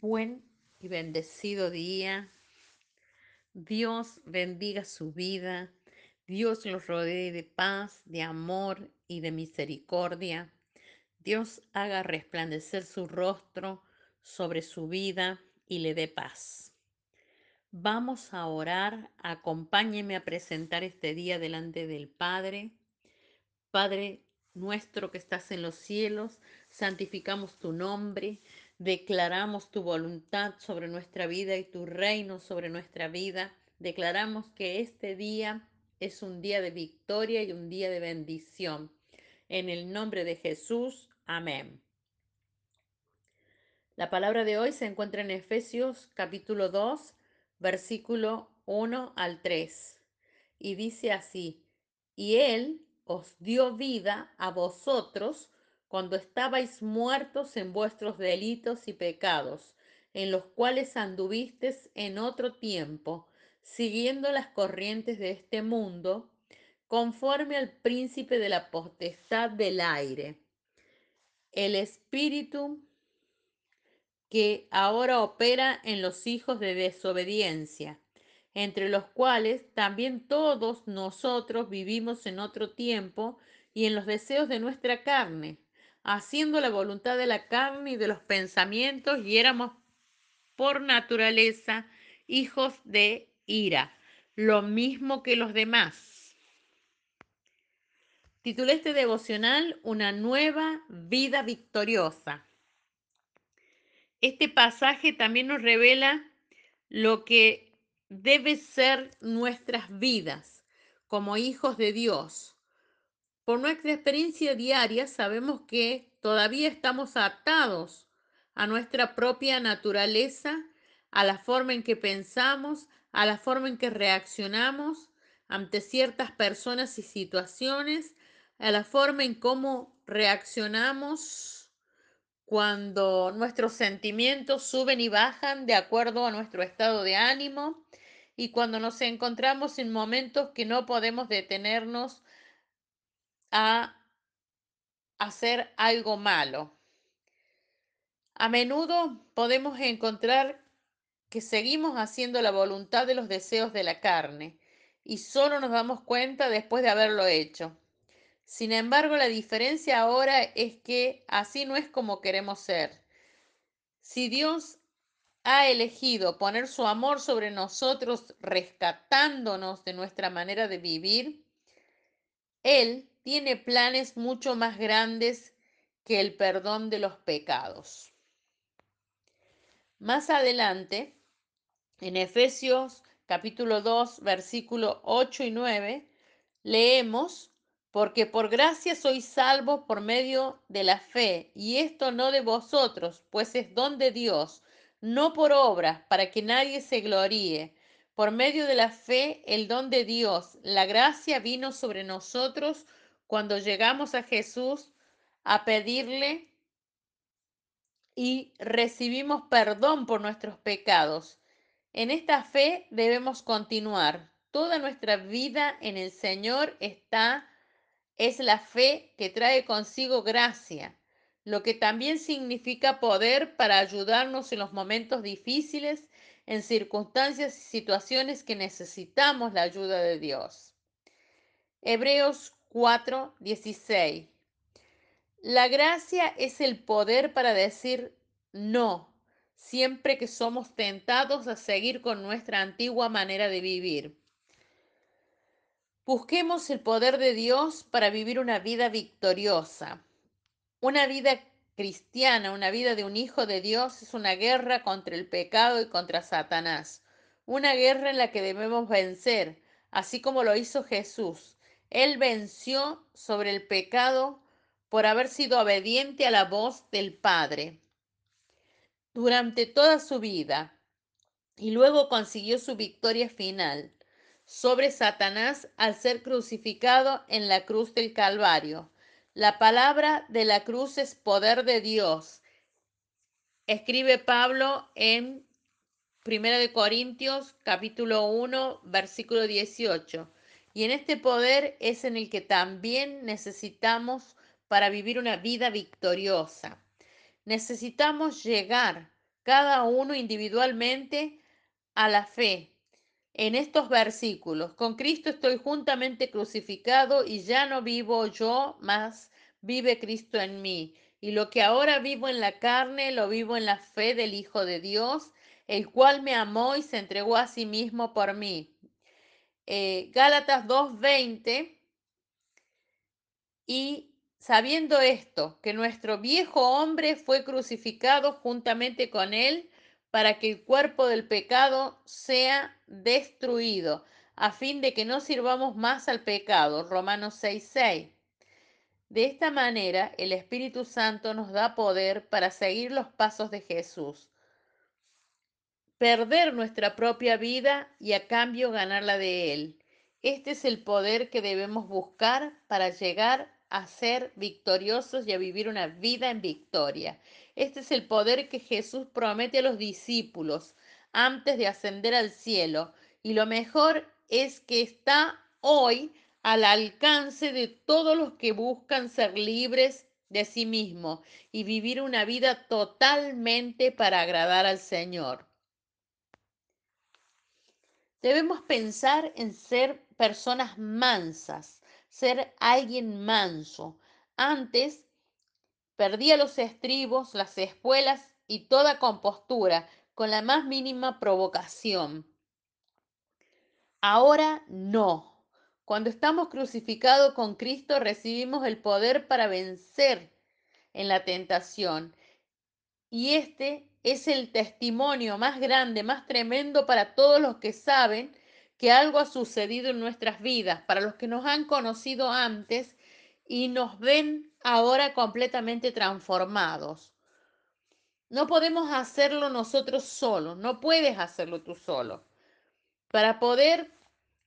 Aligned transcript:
Buen 0.00 0.42
y 0.80 0.88
bendecido 0.88 1.70
día. 1.70 2.28
Dios 3.54 4.20
bendiga 4.24 4.84
su 4.84 5.12
vida. 5.12 5.72
Dios 6.26 6.66
los 6.66 6.88
rodee 6.88 7.30
de 7.30 7.44
paz, 7.44 8.02
de 8.04 8.22
amor 8.22 8.90
y 9.06 9.20
de 9.20 9.30
misericordia. 9.30 10.52
Dios 11.20 11.62
haga 11.72 12.02
resplandecer 12.02 12.84
su 12.84 13.06
rostro 13.06 13.84
sobre 14.22 14.60
su 14.62 14.88
vida 14.88 15.40
y 15.68 15.78
le 15.78 15.94
dé 15.94 16.08
paz. 16.08 16.72
Vamos 17.70 18.34
a 18.34 18.46
orar. 18.46 19.12
Acompáñeme 19.18 20.16
a 20.16 20.24
presentar 20.24 20.82
este 20.82 21.14
día 21.14 21.38
delante 21.38 21.86
del 21.86 22.08
Padre. 22.08 22.72
Padre 23.70 24.26
nuestro 24.56 25.10
que 25.10 25.18
estás 25.18 25.52
en 25.52 25.62
los 25.62 25.74
cielos, 25.74 26.40
santificamos 26.70 27.58
tu 27.58 27.72
nombre, 27.72 28.40
declaramos 28.78 29.70
tu 29.70 29.82
voluntad 29.82 30.54
sobre 30.58 30.88
nuestra 30.88 31.26
vida 31.26 31.56
y 31.56 31.64
tu 31.64 31.86
reino 31.86 32.40
sobre 32.40 32.68
nuestra 32.68 33.08
vida. 33.08 33.54
Declaramos 33.78 34.48
que 34.50 34.80
este 34.80 35.16
día 35.16 35.68
es 36.00 36.22
un 36.22 36.42
día 36.42 36.60
de 36.60 36.70
victoria 36.70 37.42
y 37.42 37.52
un 37.52 37.68
día 37.70 37.90
de 37.90 38.00
bendición. 38.00 38.92
En 39.48 39.68
el 39.68 39.92
nombre 39.92 40.24
de 40.24 40.36
Jesús, 40.36 41.08
amén. 41.26 41.82
La 43.96 44.10
palabra 44.10 44.44
de 44.44 44.58
hoy 44.58 44.72
se 44.72 44.84
encuentra 44.84 45.22
en 45.22 45.30
Efesios 45.30 46.08
capítulo 46.12 46.68
2, 46.68 47.14
versículo 47.58 48.50
1 48.66 49.14
al 49.16 49.40
3. 49.40 50.02
Y 50.58 50.74
dice 50.74 51.12
así, 51.12 51.64
y 52.14 52.36
él 52.36 52.86
os 53.04 53.38
dio 53.38 53.74
vida 53.74 54.34
a 54.36 54.50
vosotros 54.50 55.50
cuando 55.96 56.16
estabais 56.16 56.82
muertos 56.82 57.56
en 57.56 57.72
vuestros 57.72 58.18
delitos 58.18 58.86
y 58.86 58.92
pecados, 58.92 59.74
en 60.12 60.30
los 60.30 60.44
cuales 60.44 60.94
anduvisteis 60.94 61.88
en 61.94 62.18
otro 62.18 62.52
tiempo, 62.52 63.30
siguiendo 63.62 64.30
las 64.30 64.48
corrientes 64.48 65.18
de 65.18 65.30
este 65.30 65.62
mundo, 65.62 66.30
conforme 66.86 67.56
al 67.56 67.70
príncipe 67.70 68.38
de 68.38 68.50
la 68.50 68.70
potestad 68.70 69.48
del 69.48 69.80
aire, 69.80 70.38
el 71.52 71.74
espíritu 71.74 72.86
que 74.28 74.68
ahora 74.70 75.22
opera 75.22 75.80
en 75.82 76.02
los 76.02 76.26
hijos 76.26 76.60
de 76.60 76.74
desobediencia 76.74 77.98
entre 78.52 78.90
los 78.90 79.04
cuales 79.04 79.72
también 79.72 80.28
todos 80.28 80.86
nosotros 80.86 81.70
vivimos 81.70 82.26
en 82.26 82.38
otro 82.38 82.70
tiempo 82.70 83.38
y 83.72 83.86
en 83.86 83.94
los 83.94 84.04
deseos 84.04 84.48
de 84.48 84.60
nuestra 84.60 85.02
carne, 85.02 85.58
haciendo 86.06 86.60
la 86.60 86.70
voluntad 86.70 87.18
de 87.18 87.26
la 87.26 87.48
carne 87.48 87.92
y 87.92 87.96
de 87.96 88.06
los 88.06 88.20
pensamientos, 88.20 89.26
y 89.26 89.38
éramos 89.38 89.72
por 90.54 90.80
naturaleza 90.80 91.88
hijos 92.28 92.74
de 92.84 93.28
ira, 93.44 93.92
lo 94.36 94.62
mismo 94.62 95.24
que 95.24 95.34
los 95.34 95.52
demás. 95.52 96.36
Titulé 98.42 98.74
este 98.74 98.92
devocional 98.92 99.80
Una 99.82 100.12
nueva 100.12 100.80
vida 100.88 101.42
victoriosa. 101.42 102.46
Este 104.20 104.48
pasaje 104.48 105.12
también 105.12 105.48
nos 105.48 105.60
revela 105.60 106.24
lo 106.88 107.24
que 107.24 107.76
debe 108.08 108.54
ser 108.54 109.10
nuestras 109.20 109.98
vidas 109.98 110.64
como 111.08 111.36
hijos 111.36 111.76
de 111.76 111.92
Dios. 111.92 112.55
Por 113.46 113.60
nuestra 113.60 113.92
experiencia 113.92 114.56
diaria 114.56 115.06
sabemos 115.06 115.60
que 115.68 116.10
todavía 116.20 116.66
estamos 116.66 117.16
atados 117.16 118.08
a 118.56 118.66
nuestra 118.66 119.14
propia 119.14 119.60
naturaleza, 119.60 120.64
a 121.12 121.22
la 121.22 121.38
forma 121.38 121.72
en 121.72 121.84
que 121.84 121.94
pensamos, 121.94 122.88
a 123.12 123.24
la 123.24 123.38
forma 123.38 123.68
en 123.68 123.78
que 123.78 123.88
reaccionamos 123.88 125.10
ante 125.46 125.80
ciertas 125.80 126.32
personas 126.32 126.98
y 126.98 127.02
situaciones, 127.02 128.16
a 128.58 128.72
la 128.72 128.82
forma 128.82 129.22
en 129.22 129.36
cómo 129.36 129.96
reaccionamos 130.08 131.70
cuando 132.46 133.30
nuestros 133.30 133.74
sentimientos 133.74 134.64
suben 134.64 135.00
y 135.00 135.08
bajan 135.08 135.66
de 135.66 135.76
acuerdo 135.76 136.26
a 136.26 136.32
nuestro 136.32 136.64
estado 136.64 137.04
de 137.04 137.14
ánimo, 137.14 137.86
y 138.34 138.50
cuando 138.50 138.80
nos 138.80 139.00
encontramos 139.02 139.78
en 139.78 139.92
momentos 139.92 140.50
que 140.50 140.64
no 140.64 140.84
podemos 140.84 141.28
detenernos 141.28 142.24
a 143.50 143.96
hacer 145.18 145.72
algo 145.76 146.16
malo. 146.16 146.72
A 148.34 148.48
menudo 148.48 149.24
podemos 149.34 149.78
encontrar 149.80 150.62
que 151.28 151.40
seguimos 151.40 151.96
haciendo 151.96 152.42
la 152.42 152.50
voluntad 152.50 153.06
de 153.06 153.14
los 153.14 153.28
deseos 153.28 153.72
de 153.72 153.82
la 153.82 154.00
carne 154.00 154.58
y 155.04 155.18
solo 155.18 155.60
nos 155.60 155.70
damos 155.70 156.00
cuenta 156.02 156.48
después 156.48 156.82
de 156.82 156.90
haberlo 156.90 157.26
hecho. 157.26 157.76
Sin 158.44 158.72
embargo, 158.72 159.16
la 159.16 159.26
diferencia 159.26 160.00
ahora 160.00 160.42
es 160.42 160.76
que 160.82 161.24
así 161.28 161.64
no 161.64 161.76
es 161.76 161.88
como 161.88 162.20
queremos 162.20 162.60
ser. 162.60 163.02
Si 164.00 164.28
Dios 164.28 164.78
ha 165.42 165.68
elegido 165.68 166.38
poner 166.38 166.68
su 166.68 166.86
amor 166.86 167.20
sobre 167.20 167.50
nosotros, 167.50 168.34
rescatándonos 168.40 169.84
de 169.84 169.94
nuestra 169.94 170.30
manera 170.30 170.68
de 170.68 170.78
vivir, 170.78 171.44
Él 172.62 173.08
tiene 173.26 173.56
planes 173.56 174.16
mucho 174.16 174.54
más 174.54 174.78
grandes 174.78 175.52
que 176.04 176.20
el 176.20 176.36
perdón 176.36 176.90
de 176.90 177.00
los 177.00 177.16
pecados. 177.16 178.14
Más 179.98 180.30
adelante, 180.30 181.16
en 182.00 182.16
Efesios 182.16 183.02
capítulo 183.26 183.80
2, 183.80 184.20
versículo 184.20 185.00
8 185.02 185.42
y 185.42 185.50
9, 185.50 186.08
leemos, 186.62 187.50
porque 187.90 188.26
por 188.26 188.48
gracia 188.48 188.94
sois 188.94 189.24
salvos 189.24 189.80
por 189.88 190.02
medio 190.02 190.62
de 190.68 190.84
la 190.84 191.00
fe, 191.00 191.50
y 191.56 191.78
esto 191.78 192.12
no 192.12 192.30
de 192.30 192.42
vosotros, 192.42 193.24
pues 193.30 193.56
es 193.56 193.74
don 193.74 193.98
de 193.98 194.12
Dios 194.12 194.62
no 195.00 195.32
por 195.32 195.50
obras, 195.50 196.00
para 196.08 196.30
que 196.30 196.42
nadie 196.42 196.80
se 196.80 197.00
gloríe. 197.00 197.74
Por 198.14 198.30
medio 198.30 198.66
de 198.66 198.76
la 198.76 198.90
fe, 198.90 199.42
el 199.52 199.66
don 199.66 199.90
de 199.90 200.04
Dios, 200.04 200.58
la 200.62 200.86
gracia 200.86 201.40
vino 201.40 201.72
sobre 201.72 202.04
nosotros 202.04 202.86
cuando 203.26 203.58
llegamos 203.58 204.14
a 204.14 204.22
Jesús 204.22 204.92
a 205.44 205.64
pedirle 205.64 206.48
y 208.14 208.52
recibimos 208.58 209.42
perdón 209.50 210.06
por 210.06 210.20
nuestros 210.20 210.58
pecados. 210.58 211.38
En 211.92 212.10
esta 212.10 212.42
fe 212.42 212.86
debemos 212.90 213.42
continuar. 213.42 214.32
Toda 214.50 214.78
nuestra 214.78 215.16
vida 215.16 215.76
en 215.80 215.96
el 215.96 216.10
Señor 216.10 216.76
está, 216.80 217.48
es 218.16 218.38
la 218.38 218.58
fe 218.58 219.14
que 219.18 219.28
trae 219.28 219.64
consigo 219.64 220.22
gracia 220.22 220.96
lo 221.46 221.62
que 221.62 221.74
también 221.74 222.18
significa 222.18 222.98
poder 222.98 223.54
para 223.54 223.78
ayudarnos 223.78 224.50
en 224.50 224.58
los 224.58 224.72
momentos 224.72 225.22
difíciles, 225.22 226.08
en 226.44 226.60
circunstancias 226.60 227.56
y 227.56 227.60
situaciones 227.60 228.42
que 228.42 228.56
necesitamos 228.56 229.52
la 229.52 229.62
ayuda 229.62 230.00
de 230.00 230.18
Dios. 230.18 230.74
Hebreos 231.82 232.55
4, 232.78 233.34
16. 233.40 234.28
La 235.40 235.66
gracia 235.66 236.26
es 236.36 236.60
el 236.60 236.78
poder 236.78 237.32
para 237.32 237.54
decir 237.54 238.14
no, 238.52 239.14
siempre 239.54 240.18
que 240.18 240.28
somos 240.28 240.76
tentados 240.76 241.48
a 241.48 241.56
seguir 241.56 242.02
con 242.02 242.22
nuestra 242.22 242.60
antigua 242.60 243.08
manera 243.08 243.48
de 243.48 243.62
vivir. 243.62 244.20
Busquemos 246.04 246.68
el 246.68 246.80
poder 246.80 247.16
de 247.16 247.32
Dios 247.32 247.82
para 247.82 248.10
vivir 248.10 248.38
una 248.38 248.58
vida 248.58 248.90
victoriosa. 248.90 250.04
Una 250.80 251.06
vida 251.06 251.40
cristiana, 251.76 252.52
una 252.52 252.70
vida 252.70 252.94
de 252.94 253.04
un 253.04 253.16
hijo 253.16 253.46
de 253.46 253.62
Dios 253.62 254.02
es 254.02 254.12
una 254.12 254.34
guerra 254.34 254.82
contra 254.82 255.14
el 255.14 255.26
pecado 255.26 255.80
y 255.80 255.88
contra 255.88 256.20
Satanás. 256.20 257.02
Una 257.46 257.72
guerra 257.72 258.10
en 258.10 258.18
la 258.18 258.32
que 258.32 258.42
debemos 258.42 258.86
vencer, 258.86 259.62
así 259.90 260.20
como 260.20 260.44
lo 260.44 260.54
hizo 260.54 260.84
Jesús. 260.84 261.55
Él 261.90 262.18
venció 262.18 263.06
sobre 263.14 263.50
el 263.50 263.66
pecado 263.66 264.40
por 264.88 265.06
haber 265.06 265.28
sido 265.28 265.60
obediente 265.60 266.26
a 266.26 266.30
la 266.30 266.44
voz 266.44 266.90
del 266.90 267.14
Padre 267.14 267.80
durante 269.14 269.66
toda 269.66 269.98
su 269.98 270.20
vida 270.20 270.78
y 271.56 271.70
luego 271.70 272.08
consiguió 272.08 272.58
su 272.58 272.76
victoria 272.76 273.28
final 273.28 273.92
sobre 274.44 274.90
Satanás 274.90 275.68
al 275.76 275.94
ser 275.94 276.22
crucificado 276.22 277.24
en 277.28 277.48
la 277.48 277.64
cruz 277.66 277.94
del 277.94 278.12
Calvario. 278.12 278.90
La 279.34 279.58
palabra 279.58 280.24
de 280.28 280.44
la 280.44 280.64
cruz 280.64 280.98
es 280.98 281.14
poder 281.14 281.64
de 281.64 281.80
Dios. 281.80 282.42
Escribe 283.66 284.18
Pablo 284.18 284.88
en 284.94 285.46
1 286.24 286.42
de 286.58 286.72
Corintios 286.72 287.54
capítulo 287.62 288.26
1 288.26 288.80
versículo 288.84 289.46
18. 289.46 290.30
Y 290.76 290.84
en 290.84 290.90
este 290.90 291.16
poder 291.16 291.78
es 291.80 292.04
en 292.04 292.18
el 292.18 292.28
que 292.28 292.42
también 292.42 293.24
necesitamos 293.24 294.36
para 294.68 294.90
vivir 294.90 295.18
una 295.18 295.38
vida 295.38 295.70
victoriosa. 295.70 296.84
Necesitamos 297.46 298.44
llegar 298.44 299.10
cada 299.42 299.84
uno 299.84 300.14
individualmente 300.14 301.40
a 301.94 302.10
la 302.10 302.26
fe. 302.26 302.74
En 303.32 303.54
estos 303.54 303.88
versículos, 303.88 304.74
con 304.74 304.96
Cristo 304.96 305.30
estoy 305.30 305.56
juntamente 305.56 306.30
crucificado 306.30 307.24
y 307.24 307.40
ya 307.40 307.64
no 307.64 307.80
vivo 307.80 308.26
yo, 308.26 308.76
más 308.82 309.30
vive 309.62 309.98
Cristo 309.98 310.38
en 310.38 310.60
mí. 310.60 310.94
Y 311.22 311.30
lo 311.30 311.48
que 311.48 311.62
ahora 311.62 312.00
vivo 312.00 312.28
en 312.28 312.38
la 312.38 312.58
carne, 312.58 313.12
lo 313.12 313.30
vivo 313.30 313.56
en 313.56 313.64
la 313.64 313.78
fe 313.78 314.14
del 314.14 314.34
Hijo 314.34 314.66
de 314.66 314.80
Dios, 314.80 315.32
el 315.68 315.88
cual 315.88 316.20
me 316.20 316.34
amó 316.34 316.76
y 316.76 316.82
se 316.82 316.98
entregó 316.98 317.38
a 317.38 317.46
sí 317.46 317.64
mismo 317.64 318.12
por 318.12 318.34
mí. 318.34 318.75
Eh, 319.66 320.10
Gálatas 320.14 320.66
2.20 320.66 321.76
y 323.66 324.14
sabiendo 324.38 325.00
esto, 325.00 325.58
que 325.60 325.72
nuestro 325.72 326.18
viejo 326.18 326.80
hombre 326.80 327.16
fue 327.16 327.42
crucificado 327.44 328.32
juntamente 328.32 329.10
con 329.10 329.34
él 329.34 329.68
para 330.12 330.38
que 330.38 330.52
el 330.52 330.62
cuerpo 330.62 331.08
del 331.08 331.26
pecado 331.26 332.00
sea 332.04 332.80
destruido, 332.86 334.04
a 334.36 334.52
fin 334.52 334.80
de 334.80 334.94
que 334.94 335.04
no 335.04 335.20
sirvamos 335.20 335.74
más 335.74 336.08
al 336.08 336.22
pecado. 336.22 336.84
Romanos 336.84 337.34
6:6. 337.34 338.12
De 339.08 339.24
esta 339.24 339.50
manera, 339.50 340.12
el 340.16 340.32
Espíritu 340.32 340.84
Santo 340.84 341.34
nos 341.34 341.50
da 341.50 341.74
poder 341.74 342.28
para 342.28 342.50
seguir 342.50 342.92
los 342.92 343.08
pasos 343.08 343.50
de 343.50 343.62
Jesús 343.62 344.30
perder 345.98 346.52
nuestra 346.52 346.94
propia 346.94 347.36
vida 347.36 347.88
y 347.98 348.12
a 348.12 348.26
cambio 348.26 348.70
ganar 348.70 349.02
la 349.02 349.18
de 349.18 349.52
Él. 349.52 349.78
Este 350.22 350.50
es 350.50 350.64
el 350.64 350.82
poder 350.82 351.30
que 351.30 351.40
debemos 351.40 351.88
buscar 351.88 352.52
para 352.66 352.90
llegar 352.90 353.50
a 353.70 353.86
ser 353.86 354.32
victoriosos 354.36 355.26
y 355.26 355.32
a 355.32 355.38
vivir 355.38 355.68
una 355.68 355.86
vida 355.86 356.30
en 356.30 356.40
victoria. 356.40 357.20
Este 357.54 357.80
es 357.80 357.90
el 357.90 358.06
poder 358.06 358.48
que 358.48 358.60
Jesús 358.60 359.06
promete 359.12 359.58
a 359.58 359.62
los 359.62 359.78
discípulos 359.78 360.74
antes 361.12 361.56
de 361.58 361.66
ascender 361.66 362.14
al 362.14 362.30
cielo. 362.30 362.92
Y 363.22 363.32
lo 363.32 363.46
mejor 363.46 364.06
es 364.28 364.60
que 364.60 364.82
está 364.82 365.40
hoy 365.60 366.12
al 366.42 366.64
alcance 366.64 367.52
de 367.52 367.68
todos 367.68 368.16
los 368.16 368.34
que 368.34 368.52
buscan 368.52 369.08
ser 369.08 369.36
libres 369.36 370.06
de 370.28 370.44
sí 370.44 370.66
mismos 370.66 371.20
y 371.50 371.64
vivir 371.64 372.02
una 372.02 372.24
vida 372.24 372.66
totalmente 372.68 373.92
para 373.92 374.20
agradar 374.20 374.66
al 374.66 374.78
Señor. 374.78 375.46
Debemos 378.26 378.60
pensar 378.62 379.32
en 379.36 379.52
ser 379.52 380.04
personas 380.16 380.78
mansas, 380.78 381.80
ser 382.08 382.52
alguien 382.58 383.24
manso. 383.24 384.00
Antes 384.36 385.04
perdía 385.94 386.36
los 386.36 386.58
estribos, 386.58 387.34
las 387.34 387.56
espuelas 387.56 388.34
y 388.48 388.66
toda 388.66 388.98
compostura 388.98 389.88
con 390.14 390.32
la 390.32 390.42
más 390.42 390.64
mínima 390.64 391.20
provocación. 391.20 392.26
Ahora 394.00 394.64
no. 394.66 395.44
Cuando 395.84 396.10
estamos 396.10 396.48
crucificados 396.48 397.32
con 397.32 397.54
Cristo 397.54 398.00
recibimos 398.00 398.66
el 398.66 398.78
poder 398.82 399.28
para 399.28 399.46
vencer 399.46 400.36
en 400.94 401.06
la 401.06 401.24
tentación. 401.24 402.12
Y 403.18 403.34
este 403.36 403.88
es 404.02 404.28
el 404.28 404.52
testimonio 404.52 405.38
más 405.38 405.58
grande, 405.58 406.02
más 406.02 406.26
tremendo 406.26 406.84
para 406.84 407.14
todos 407.14 407.40
los 407.40 407.56
que 407.56 407.72
saben 407.72 408.30
que 408.76 408.92
algo 408.92 409.18
ha 409.18 409.24
sucedido 409.24 409.88
en 409.88 410.00
nuestras 410.00 410.42
vidas, 410.42 410.82
para 410.82 411.00
los 411.00 411.14
que 411.14 411.26
nos 411.26 411.46
han 411.46 411.64
conocido 411.64 412.30
antes 412.30 412.94
y 413.48 413.68
nos 413.68 413.98
ven 414.00 414.52
ahora 414.62 415.14
completamente 415.14 415.92
transformados. 415.92 417.14
No 418.28 418.46
podemos 418.46 418.92
hacerlo 418.92 419.48
nosotros 419.48 420.04
solos, 420.04 420.58
no 420.58 420.78
puedes 420.78 421.18
hacerlo 421.18 421.62
tú 421.62 421.74
solo. 421.74 422.22
Para 423.10 423.40
poder 423.40 423.90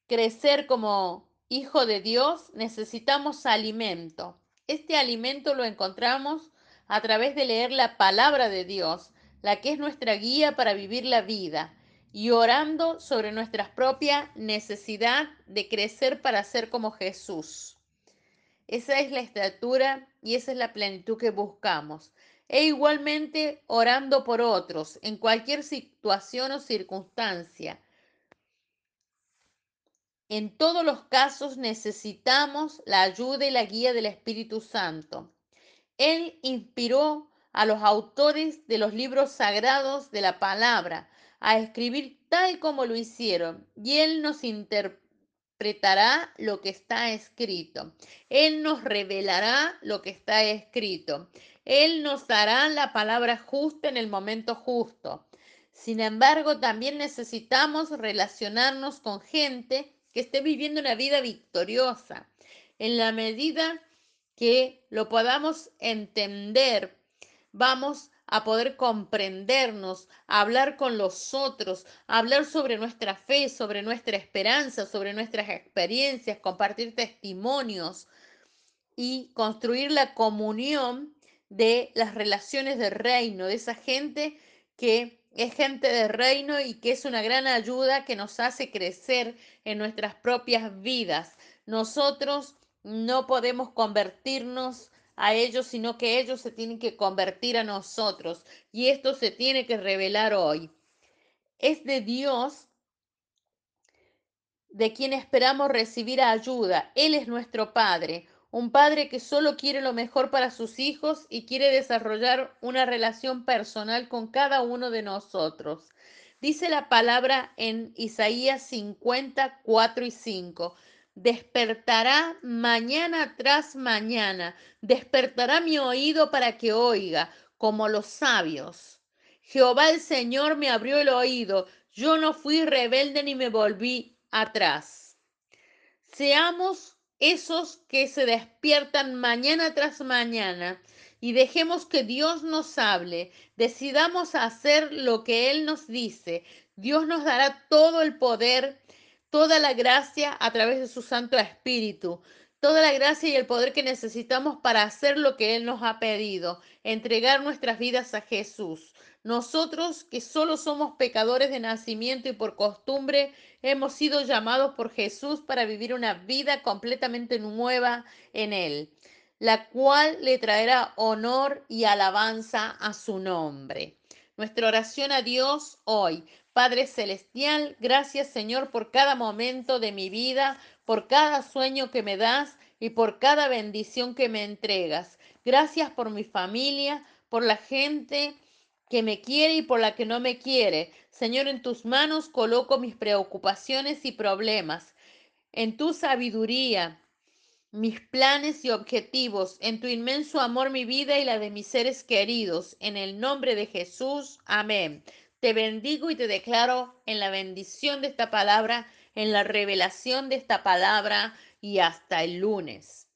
crecer 0.06 0.68
como 0.68 1.27
hijo 1.48 1.88
de 1.88 2.01
Dios 2.01 2.51
necesitamos 2.54 3.48
alimento. 3.48 4.39
Este 4.68 4.95
alimento 4.95 5.56
lo 5.56 5.63
encontramos 5.63 6.51
a 6.89 7.01
través 7.01 7.36
de 7.36 7.45
leer 7.45 7.71
la 7.71 7.97
palabra 7.97 8.50
de 8.50 8.65
Dios, 8.65 9.12
la 9.41 9.62
que 9.62 9.71
es 9.71 9.77
nuestra 9.80 10.15
guía 10.15 10.56
para 10.56 10.74
vivir 10.74 11.06
la 11.06 11.21
vida, 11.21 11.74
y 12.12 12.31
orando 12.31 13.00
sobre 13.00 13.31
nuestra 13.31 13.75
propia 13.75 14.31
necesidad 14.36 15.30
de 15.45 15.69
crecer 15.69 16.21
para 16.24 16.44
ser 16.44 16.71
como 16.71 16.91
Jesús. 16.91 17.77
Esa 18.68 19.00
es 19.00 19.12
la 19.12 19.19
estatura 19.19 20.07
y 20.21 20.33
esa 20.33 20.51
es 20.51 20.57
la 20.57 20.74
plenitud 20.74 21.18
que 21.18 21.30
buscamos. 21.30 22.12
E 22.47 22.63
igualmente 22.63 23.62
orando 23.68 24.24
por 24.24 24.41
otros 24.41 24.97
en 25.03 25.18
cualquier 25.18 25.62
situación 25.63 26.51
o 26.51 26.59
circunstancia. 26.59 27.80
En 30.27 30.57
todos 30.57 30.83
los 30.83 31.03
casos 31.03 31.57
necesitamos 31.57 32.81
la 32.88 33.03
ayuda 33.03 33.45
y 33.45 33.51
la 33.51 33.65
guía 33.65 33.94
del 33.94 34.07
Espíritu 34.07 34.62
Santo. 34.62 35.31
Él 36.00 36.40
inspiró 36.42 37.30
a 37.51 37.66
los 37.66 37.84
autores 37.84 38.66
de 38.68 38.78
los 38.78 38.94
libros 38.94 39.31
sagrados 39.31 40.12
de 40.12 40.22
la 40.22 40.40
palabra 40.40 41.10
a 41.40 41.60
escribir 41.60 42.19
tal 42.30 42.57
como 42.60 42.86
lo 42.86 42.96
hicieron 42.96 43.68
y 43.75 43.98
Él 43.98 44.22
nos 44.22 44.44
interpretará 44.46 46.34
lo 46.38 46.62
que 46.62 46.69
está 46.69 47.12
escrito. 47.12 47.94
Él 48.30 48.63
nos 48.63 48.84
revelará 48.84 49.78
lo 49.81 50.01
que 50.01 50.10
está 50.10 50.44
escrito. 50.44 51.30
Él 51.66 52.01
nos 52.01 52.28
dará 52.28 52.69
la 52.69 52.94
palabra 52.94 53.38
justa 53.38 53.90
en 53.90 53.98
el 53.98 54.07
momento 54.07 54.56
justo. 54.56 55.28
Sin 55.74 56.00
embargo, 56.00 56.60
también 56.60 56.98
necesitamos 56.98 57.90
relacionarnos 57.90 59.01
con 59.01 59.19
gente 59.19 59.94
que 60.13 60.22
esté 60.22 60.42
viviendo 60.42 60.80
una 60.80 60.96
vida 60.96 61.19
victoriosa. 61.19 62.30
En 62.80 62.98
la 62.98 63.12
medida 63.12 63.81
que 64.39 64.86
lo 64.89 65.09
podamos 65.09 65.69
entender, 65.80 66.97
vamos 67.51 68.09
a 68.25 68.45
poder 68.45 68.77
comprendernos, 68.77 70.07
hablar 70.27 70.77
con 70.77 70.97
los 70.97 71.33
otros, 71.33 71.86
hablar 72.07 72.45
sobre 72.45 72.77
nuestra 72.77 73.15
fe, 73.15 73.50
sobre 73.50 73.81
nuestra 73.81 74.15
esperanza, 74.15 74.86
sobre 74.86 75.12
nuestras 75.12 75.50
experiencias, 75.50 76.39
compartir 76.39 76.95
testimonios 76.95 78.07
y 78.95 79.30
construir 79.33 79.91
la 79.91 80.13
comunión 80.13 81.13
de 81.50 81.91
las 81.94 82.15
relaciones 82.15 82.77
de 82.77 82.91
reino, 82.91 83.45
de 83.45 83.56
esa 83.56 83.75
gente 83.75 84.39
que 84.77 85.19
es 85.33 85.53
gente 85.53 85.89
de 85.89 86.08
reino 86.08 86.62
y 86.62 86.75
que 86.75 86.93
es 86.93 87.03
una 87.03 87.22
gran 87.22 87.46
ayuda 87.46 88.05
que 88.05 88.15
nos 88.15 88.39
hace 88.39 88.72
crecer 88.72 89.36
en 89.65 89.79
nuestras 89.79 90.15
propias 90.15 90.81
vidas. 90.81 91.36
Nosotros 91.65 92.55
no 92.83 93.27
podemos 93.27 93.71
convertirnos 93.71 94.91
a 95.15 95.33
ellos, 95.33 95.67
sino 95.67 95.98
que 95.98 96.19
ellos 96.19 96.39
se 96.41 96.51
tienen 96.51 96.79
que 96.79 96.95
convertir 96.95 97.57
a 97.57 97.63
nosotros. 97.63 98.45
Y 98.71 98.88
esto 98.88 99.13
se 99.13 99.31
tiene 99.31 99.65
que 99.65 99.77
revelar 99.77 100.33
hoy. 100.33 100.71
Es 101.57 101.83
de 101.83 102.01
Dios 102.01 102.69
de 104.69 104.93
quien 104.93 105.13
esperamos 105.13 105.69
recibir 105.69 106.21
ayuda. 106.21 106.91
Él 106.95 107.15
es 107.15 107.27
nuestro 107.27 107.74
Padre, 107.74 108.27
un 108.51 108.71
Padre 108.71 109.09
que 109.09 109.19
solo 109.19 109.57
quiere 109.57 109.81
lo 109.81 109.93
mejor 109.93 110.31
para 110.31 110.51
sus 110.51 110.79
hijos 110.79 111.25
y 111.29 111.45
quiere 111.45 111.69
desarrollar 111.71 112.55
una 112.62 112.86
relación 112.86 113.45
personal 113.45 114.07
con 114.07 114.27
cada 114.27 114.62
uno 114.62 114.89
de 114.89 115.01
nosotros. 115.01 115.89
Dice 116.39 116.69
la 116.69 116.88
palabra 116.88 117.51
en 117.57 117.91
Isaías 117.98 118.63
54 118.63 120.05
y 120.05 120.12
5 120.12 120.75
despertará 121.16 122.38
mañana 122.42 123.36
tras 123.38 123.75
mañana, 123.75 124.56
despertará 124.82 125.62
mi 125.62 125.78
oído 125.78 126.32
para 126.32 126.58
que 126.58 126.74
oiga, 126.74 127.34
como 127.58 127.88
los 127.88 128.06
sabios. 128.06 129.01
Jehová 129.42 129.89
el 129.89 130.00
Señor 130.00 130.58
me 130.58 130.70
abrió 130.70 130.98
el 130.98 131.10
oído, 131.10 131.68
yo 131.92 132.18
no 132.18 132.34
fui 132.34 132.63
rebelde 132.66 133.24
ni 133.24 133.36
me 133.36 133.50
volví 133.50 134.18
atrás. 134.32 135.18
Seamos 136.06 136.98
esos 137.20 137.78
que 137.89 138.08
se 138.08 138.25
despiertan 138.25 139.16
mañana 139.16 139.74
tras 139.74 140.01
mañana 140.01 140.82
y 141.20 141.34
dejemos 141.34 141.86
que 141.86 142.04
Dios 142.04 142.44
nos 142.44 142.78
hable, 142.78 143.32
decidamos 143.58 144.36
hacer 144.36 144.94
lo 144.94 145.24
que 145.24 145.51
Él 145.51 145.66
nos 145.66 145.88
dice. 145.88 146.46
Dios 146.75 147.08
nos 147.08 147.25
dará 147.25 147.66
todo 147.70 148.01
el 148.01 148.18
poder 148.18 148.82
toda 149.29 149.59
la 149.59 149.74
gracia 149.74 150.36
a 150.39 150.51
través 150.51 150.79
de 150.79 150.88
su 150.88 151.01
Santo 151.01 151.38
Espíritu, 151.38 152.21
toda 152.59 152.81
la 152.81 152.91
gracia 152.93 153.29
y 153.29 153.36
el 153.36 153.45
poder 153.45 153.74
que 153.74 153.83
necesitamos 153.83 154.57
para 154.62 154.83
hacer 154.83 155.17
lo 155.17 155.38
que 155.38 155.55
Él 155.55 155.65
nos 155.65 155.81
ha 155.83 156.00
pedido, 156.00 156.62
entregar 156.83 157.43
nuestras 157.43 157.79
vidas 157.79 158.13
a 158.13 158.21
Jesús. 158.21 158.93
Nosotros 159.24 160.05
que 160.05 160.21
solo 160.21 160.57
somos 160.57 160.95
pecadores 160.98 161.50
de 161.51 161.59
nacimiento 161.59 162.29
y 162.29 162.33
por 162.33 162.55
costumbre, 162.55 163.33
hemos 163.62 163.93
sido 163.93 164.21
llamados 164.21 164.75
por 164.75 164.91
Jesús 164.91 165.41
para 165.41 165.65
vivir 165.65 165.93
una 165.93 166.13
vida 166.13 166.63
completamente 166.63 167.39
nueva 167.39 168.05
en 168.33 168.53
Él, 168.53 168.89
la 169.38 169.69
cual 169.69 170.17
le 170.21 170.38
traerá 170.38 170.93
honor 170.95 171.65
y 171.67 171.83
alabanza 171.83 172.71
a 172.71 172.93
su 172.93 173.19
nombre. 173.19 173.99
Nuestra 174.39 174.69
oración 174.69 175.12
a 175.12 175.22
Dios 175.22 175.79
hoy. 175.84 176.24
Padre 176.53 176.88
Celestial, 176.88 177.75
gracias 177.81 178.29
Señor 178.29 178.72
por 178.72 178.89
cada 178.89 179.15
momento 179.15 179.81
de 179.81 179.91
mi 179.91 180.10
vida, 180.10 180.58
por 180.86 181.10
cada 181.10 181.43
sueño 181.43 181.91
que 181.91 182.03
me 182.03 182.15
das 182.15 182.55
y 182.79 182.91
por 182.91 183.19
cada 183.19 183.50
bendición 183.50 184.15
que 184.15 184.29
me 184.29 184.46
entregas. 184.46 185.19
Gracias 185.43 185.91
por 185.91 186.10
mi 186.10 186.24
familia, 186.24 187.05
por 187.27 187.43
la 187.43 187.58
gente 187.58 188.34
que 188.89 189.03
me 189.03 189.19
quiere 189.19 189.55
y 189.55 189.62
por 189.62 189.81
la 189.81 189.93
que 189.93 190.05
no 190.05 190.22
me 190.22 190.38
quiere. 190.38 190.93
Señor, 191.10 191.50
en 191.50 191.62
tus 191.62 191.84
manos 191.84 192.29
coloco 192.29 192.79
mis 192.79 192.96
preocupaciones 192.96 194.05
y 194.05 194.13
problemas. 194.13 194.96
En 195.51 195.75
tu 195.75 195.93
sabiduría, 195.93 197.01
mis 197.72 198.00
planes 198.02 198.66
y 198.66 198.72
objetivos, 198.72 199.58
en 199.62 199.80
tu 199.80 199.88
inmenso 199.88 200.40
amor 200.40 200.70
mi 200.70 200.86
vida 200.86 201.20
y 201.20 201.26
la 201.26 201.38
de 201.40 201.52
mis 201.52 201.68
seres 201.68 202.04
queridos. 202.04 202.78
En 202.80 202.98
el 202.98 203.20
nombre 203.20 203.56
de 203.56 203.68
Jesús, 203.68 204.40
amén. 204.46 205.04
Te 205.40 205.54
bendigo 205.54 206.10
y 206.10 206.16
te 206.16 206.28
declaro 206.28 207.02
en 207.06 207.20
la 207.20 207.30
bendición 207.30 208.02
de 208.02 208.08
esta 208.08 208.32
palabra, 208.32 208.88
en 209.16 209.32
la 209.32 209.44
revelación 209.44 210.30
de 210.30 210.36
esta 210.36 210.64
palabra 210.64 211.36
y 211.62 211.80
hasta 211.80 212.24
el 212.24 212.38
lunes. 212.40 213.09